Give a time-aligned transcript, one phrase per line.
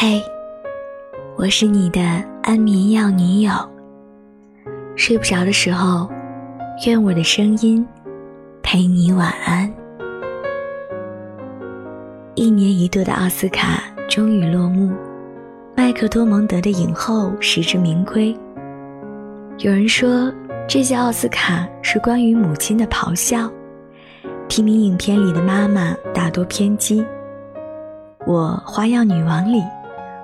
[0.00, 0.22] 嘿，
[1.36, 2.00] 我是你的
[2.40, 3.50] 安眠药女友。
[4.94, 6.08] 睡不着的时候，
[6.86, 7.84] 愿我的声音
[8.62, 9.68] 陪你晚安。
[12.36, 14.94] 一年一度的奥斯卡终于落幕，
[15.76, 18.32] 麦克多蒙德的影后实至名归。
[19.58, 20.32] 有人说，
[20.68, 23.50] 这届奥斯卡是关于母亲的咆哮，
[24.46, 27.04] 提名影片里的妈妈大多偏激。
[28.24, 29.60] 我《花样女王》里。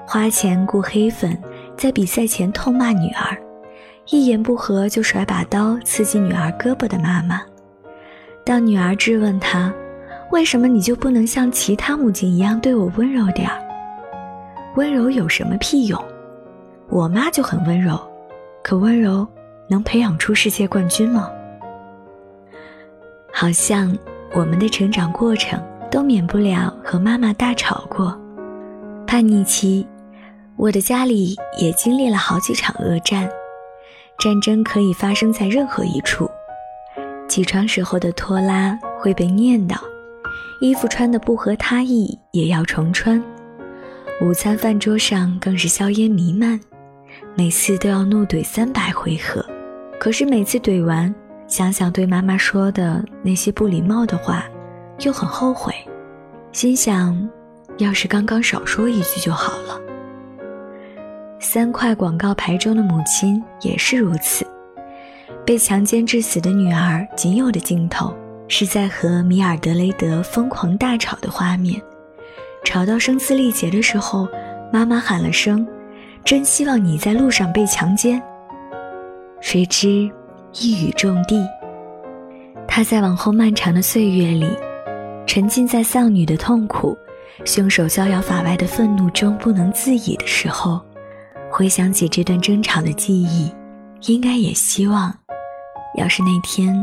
[0.07, 1.37] 花钱雇黑粉，
[1.77, 3.37] 在比赛前痛骂女儿，
[4.11, 7.41] 一言不合就甩把刀刺进女儿胳膊的妈妈。
[8.45, 9.73] 当女儿质问他
[10.31, 13.59] ：“为什么你就不能像其他母亲一样对我温柔点儿？”
[14.77, 15.99] 温柔有什么屁用？
[16.91, 17.99] 我妈就很温柔，
[18.63, 19.27] 可温柔
[19.69, 21.31] 能培养出世界冠军吗？
[23.33, 23.97] 好像
[24.35, 25.59] 我们的成长过程
[25.91, 28.17] 都免不了和妈妈大吵过，
[29.07, 29.87] 叛逆期。
[30.57, 33.29] 我的家里也经历了好几场恶战，
[34.19, 36.31] 战争可以发生在任何一处。
[37.29, 39.77] 起床时候的拖拉会被念叨，
[40.61, 43.23] 衣服穿的不合他意也要重穿。
[44.21, 46.59] 午餐饭桌上更是硝烟弥漫，
[47.35, 49.45] 每次都要怒怼三百回合。
[49.99, 51.13] 可是每次怼完，
[51.49, 54.45] 想想对妈妈说的那些不礼貌的话，
[55.01, 55.75] 又很后悔，
[56.53, 57.29] 心想，
[57.79, 59.81] 要是刚刚少说一句就好了。
[61.45, 64.47] 三块广告牌中的母亲也是如此，
[65.45, 68.13] 被强奸致死的女儿仅有的镜头
[68.49, 71.81] 是在和米尔德雷德疯狂大吵的画面，
[72.65, 74.27] 吵到声嘶力竭的时候，
[74.73, 75.65] 妈妈喊了声
[76.25, 78.21] ：“真希望你在路上被强奸。”
[79.39, 80.11] 谁知
[80.55, 81.47] 一语中的，
[82.67, 84.49] 他在往后漫长的岁月里，
[85.27, 86.97] 沉浸在丧女的痛苦、
[87.45, 90.81] 凶手逍遥法外的愤怒中不能自已的时候。
[91.57, 93.49] 回想起这段争吵的记忆，
[94.13, 95.17] 应该也希望，
[95.97, 96.75] 要是那天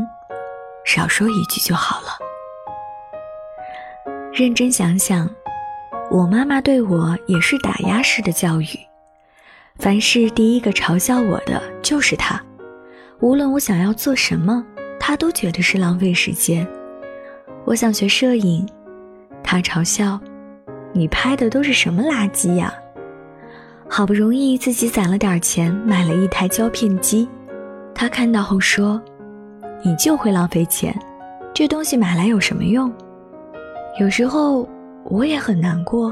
[0.86, 2.06] 少说一句就好了。
[4.32, 5.28] 认真想想，
[6.10, 8.66] 我妈妈对我也是打压式的教育，
[9.76, 12.40] 凡是第一个嘲笑我的就是她，
[13.20, 14.64] 无论我想要做什么，
[14.98, 16.66] 她都觉得是浪费时间。
[17.66, 18.66] 我想学摄影，
[19.44, 20.18] 她嘲笑
[20.94, 22.72] ：“你拍的都是什么垃圾呀？”
[23.94, 27.28] 好不容易自己攒了点钱，买了一台胶片机。
[27.94, 28.98] 他看到后说
[29.84, 30.98] ：“你就会浪费钱，
[31.52, 32.90] 这东西买来有什么用？”
[34.00, 34.66] 有时候
[35.04, 36.10] 我也很难过，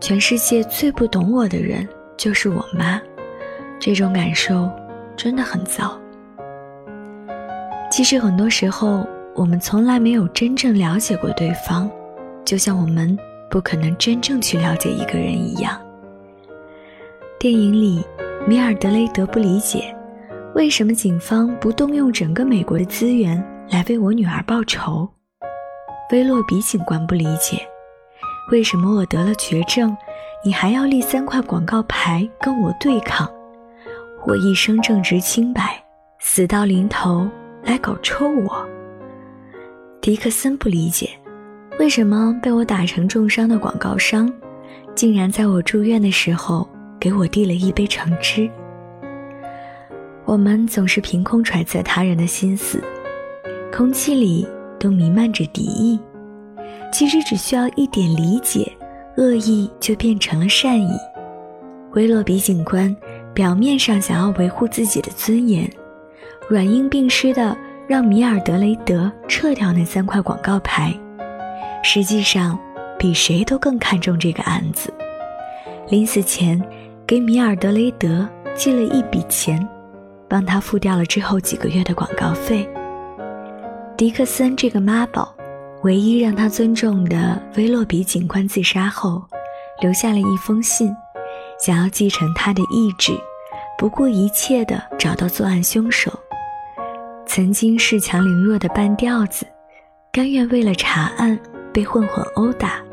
[0.00, 1.86] 全世界最不懂我的人
[2.16, 2.98] 就是我妈，
[3.78, 4.66] 这种感受
[5.18, 6.00] 真的很糟。
[7.90, 11.90] 其实很多时候，我们从来没有真正了解过对方，
[12.42, 13.14] 就像我们
[13.50, 15.78] 不可能真正去了解一个人一样。
[17.38, 18.02] 电影里，
[18.48, 19.94] 米尔德雷德不理解，
[20.54, 23.36] 为什么警方不动用整个美国的资源
[23.68, 25.06] 来为我女儿报仇。
[26.10, 27.60] 威洛比警官不理解，
[28.50, 29.94] 为什么我得了绝症，
[30.42, 33.30] 你还要立三块广告牌跟我对抗？
[34.26, 35.78] 我一生正直清白，
[36.18, 37.28] 死到临头
[37.62, 38.66] 来搞臭我。
[40.00, 41.10] 迪克森不理解，
[41.78, 44.32] 为什么被我打成重伤的广告商，
[44.94, 46.66] 竟然在我住院的时候。
[46.98, 48.50] 给我递了一杯橙汁。
[50.24, 52.82] 我们总是凭空揣测他人的心思，
[53.72, 54.46] 空气里
[54.78, 56.00] 都弥漫着敌意。
[56.92, 58.70] 其实只需要一点理解，
[59.16, 60.90] 恶意就变成了善意。
[61.92, 62.94] 威洛比警官
[63.32, 65.70] 表面上想要维护自己的尊严，
[66.48, 70.92] 软硬并施的让米尔德雷德撤掉那三块广告牌，
[71.84, 72.58] 实际上
[72.98, 74.92] 比谁都更看重这个案子。
[75.88, 76.60] 临死前。
[77.06, 79.64] 给米尔德雷德寄了一笔钱，
[80.28, 82.68] 帮他付掉了之后几个月的广告费。
[83.96, 85.32] 迪克森这个妈宝，
[85.84, 89.22] 唯一让他尊重的威洛比警官自杀后，
[89.80, 90.92] 留下了一封信，
[91.60, 93.12] 想要继承他的意志，
[93.78, 96.10] 不顾一切地找到作案凶手。
[97.24, 99.46] 曾经恃强凌弱的半吊子，
[100.10, 101.38] 甘愿为了查案
[101.72, 102.84] 被混混殴打。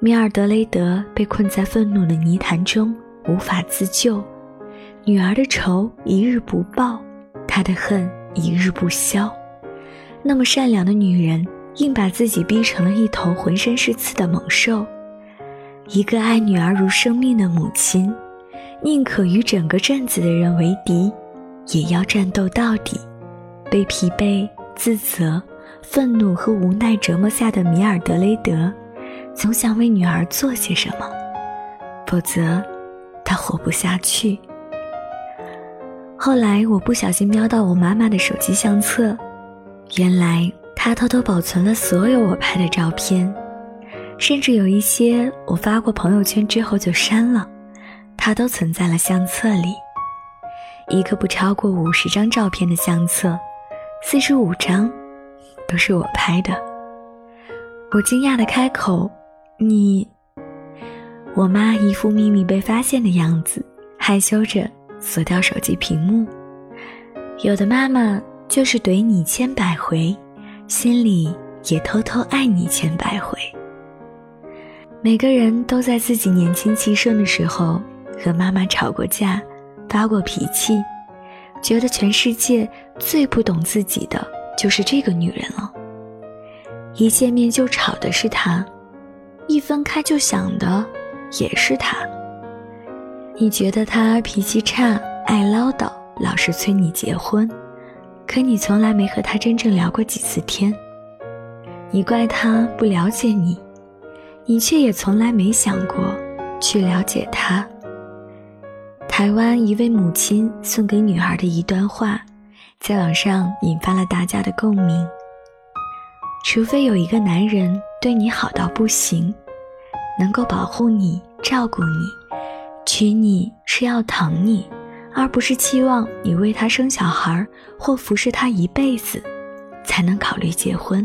[0.00, 2.94] 米尔德雷德被困在愤怒的泥潭中，
[3.26, 4.22] 无法自救。
[5.04, 7.00] 女儿的仇一日不报，
[7.48, 9.28] 他的恨一日不消。
[10.22, 11.44] 那么善良的女人，
[11.78, 14.86] 硬把自己逼成了一头浑身是刺的猛兽。
[15.88, 18.14] 一个爱女儿如生命的母亲，
[18.80, 21.10] 宁可与整个镇子的人为敌，
[21.72, 23.00] 也要战斗到底。
[23.68, 25.42] 被疲惫、自责、
[25.82, 28.72] 愤怒和无奈折磨下的米尔德雷德。
[29.38, 31.08] 总想为女儿做些什么，
[32.08, 32.60] 否则
[33.24, 34.36] 她活不下去。
[36.18, 39.16] 后来我不小心瞄到我妈妈的手机相册，
[39.96, 43.32] 原来她偷偷保存了所有我拍的照片，
[44.18, 47.48] 甚至有一些我发过朋友圈之后就删了，
[48.16, 49.68] 她都存在了相册里。
[50.88, 53.38] 一个不超过五十张照片的相册，
[54.02, 54.90] 四十五张
[55.68, 56.52] 都是我拍的。
[57.92, 59.08] 我惊讶的开口
[59.58, 60.08] ：“你？”
[61.34, 63.64] 我妈一副秘密被发现的样子，
[63.98, 64.68] 害羞着
[64.98, 66.26] 锁掉手机屏幕。
[67.42, 70.16] 有的妈妈就是怼你千百回，
[70.66, 71.32] 心里
[71.68, 73.38] 也偷偷爱你千百回。
[75.02, 77.80] 每个人都在自己年轻气盛的时候
[78.18, 79.40] 和妈妈吵过架。
[79.90, 80.74] 发过脾气，
[81.62, 84.22] 觉得全世界最不懂自己的
[84.54, 85.72] 就是这个女人了。
[86.96, 88.62] 一见面就吵的是她，
[89.48, 90.84] 一分开就想的
[91.40, 91.96] 也是他。
[93.36, 95.90] 你觉得他脾气差、爱唠叨、
[96.20, 97.48] 老是催你结婚，
[98.26, 100.74] 可你从来没和他真正聊过几次天。
[101.90, 103.58] 你怪他不了解你，
[104.44, 106.14] 你却也从来没想过
[106.60, 107.66] 去了解他。
[109.08, 112.20] 台湾一位母亲送给女儿的一段话，
[112.78, 115.08] 在网上引发了大家的共鸣。
[116.44, 119.34] 除非有一个男人对你好到不行，
[120.20, 122.38] 能够保护你、照顾你，
[122.86, 124.64] 娶你是要疼你，
[125.12, 127.44] 而不是期望你为他生小孩
[127.76, 129.20] 或服侍他一辈子，
[129.84, 131.04] 才能考虑结婚。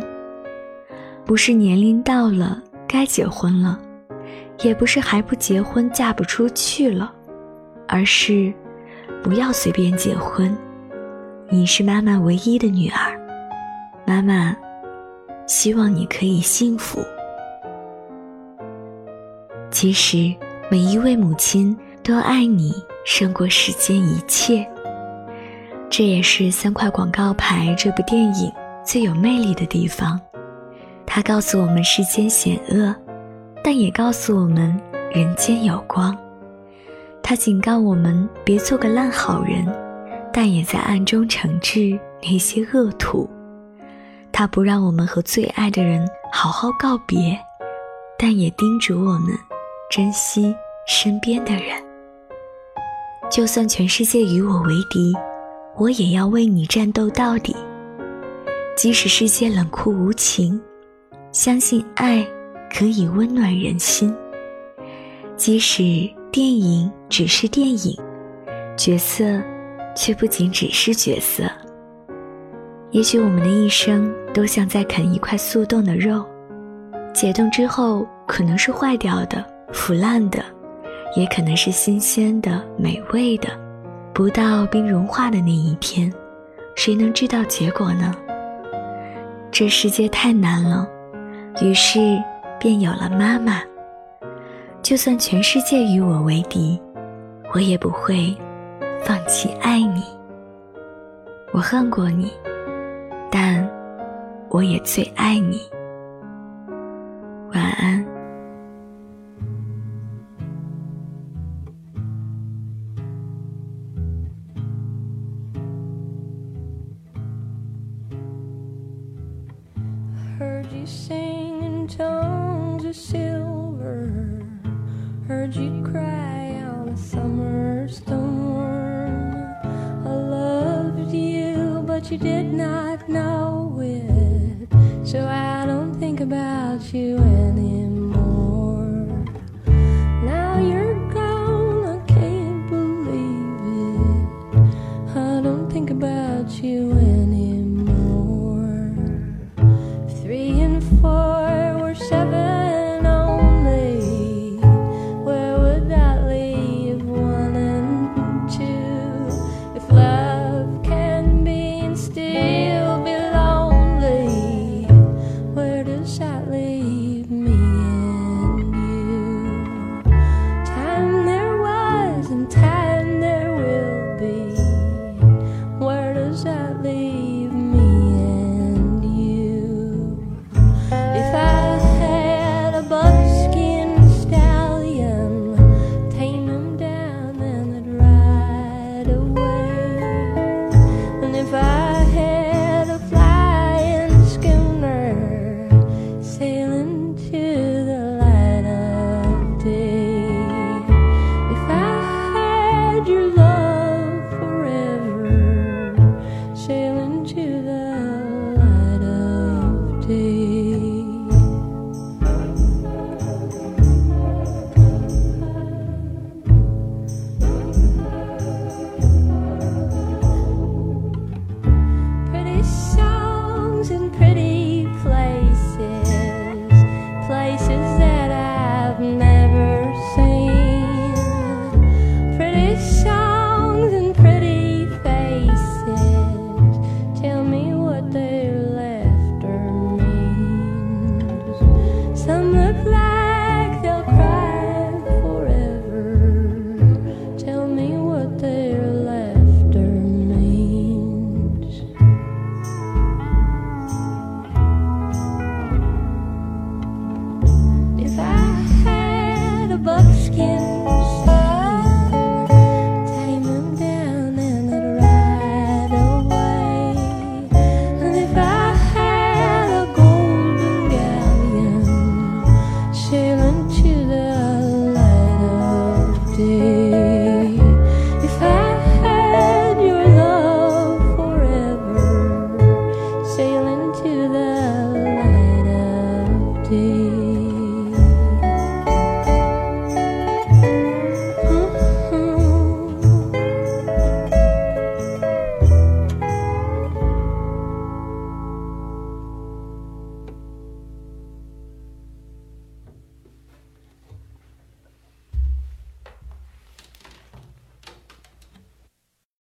[1.25, 3.79] 不是年龄到了该结婚了，
[4.61, 7.11] 也不是还不结婚嫁不出去了。
[7.87, 8.53] 而是，
[9.23, 10.55] 不要随便结婚。
[11.49, 13.19] 你是妈妈唯一的女儿，
[14.05, 14.55] 妈妈
[15.45, 16.99] 希望你可以幸福。
[19.69, 20.33] 其实，
[20.69, 22.73] 每一位母亲都爱你
[23.05, 24.65] 胜过世间一切。
[25.89, 28.51] 这也是《三块广告牌》这部电影
[28.83, 30.19] 最有魅力的地方。
[31.05, 32.95] 它告诉我们世间险恶，
[33.63, 34.79] 但也告诉我们
[35.11, 36.17] 人间有光。
[37.21, 39.65] 他警告我们别做个烂好人，
[40.31, 43.29] 但也在暗中惩治那些恶徒。
[44.33, 47.39] 他不让我们和最爱的人好好告别，
[48.17, 49.29] 但也叮嘱我们
[49.89, 50.53] 珍惜
[50.85, 51.81] 身边的人。
[53.31, 55.13] 就算全世界与我为敌，
[55.77, 57.55] 我也要为你战斗到底。
[58.75, 60.59] 即使世界冷酷无情，
[61.31, 62.27] 相信爱
[62.69, 64.13] 可以温暖人心。
[65.37, 66.11] 即使。
[66.33, 67.95] 电影只是电影，
[68.75, 69.23] 角色
[69.95, 71.43] 却不仅只是角色。
[72.93, 76.23] 也许我们的一生都像在啃一块速冻的肉，
[77.11, 80.45] 解冻之后可能是坏掉的、腐烂的，
[81.15, 83.49] 也可能是新鲜的、美味的。
[84.13, 86.13] 不到冰融化的那一天，
[86.75, 88.13] 谁能知道结果呢？
[89.49, 90.87] 这世界太难了，
[91.63, 91.99] 于是
[92.59, 93.63] 便有了妈妈。
[94.83, 96.79] 就算全世界与我为敌，
[97.55, 98.37] 我也不会
[99.03, 100.03] 放弃爱你。
[101.53, 102.31] 我恨过你，
[103.33, 103.67] 但
[104.51, 105.59] 我也最爱你。
[107.51, 108.05] 晚安。
[120.37, 124.43] heard you sing in town to silver
[125.27, 126.02] heard you cry
[132.03, 135.07] but you did not know it.
[135.07, 137.92] So I don't think about you anymore.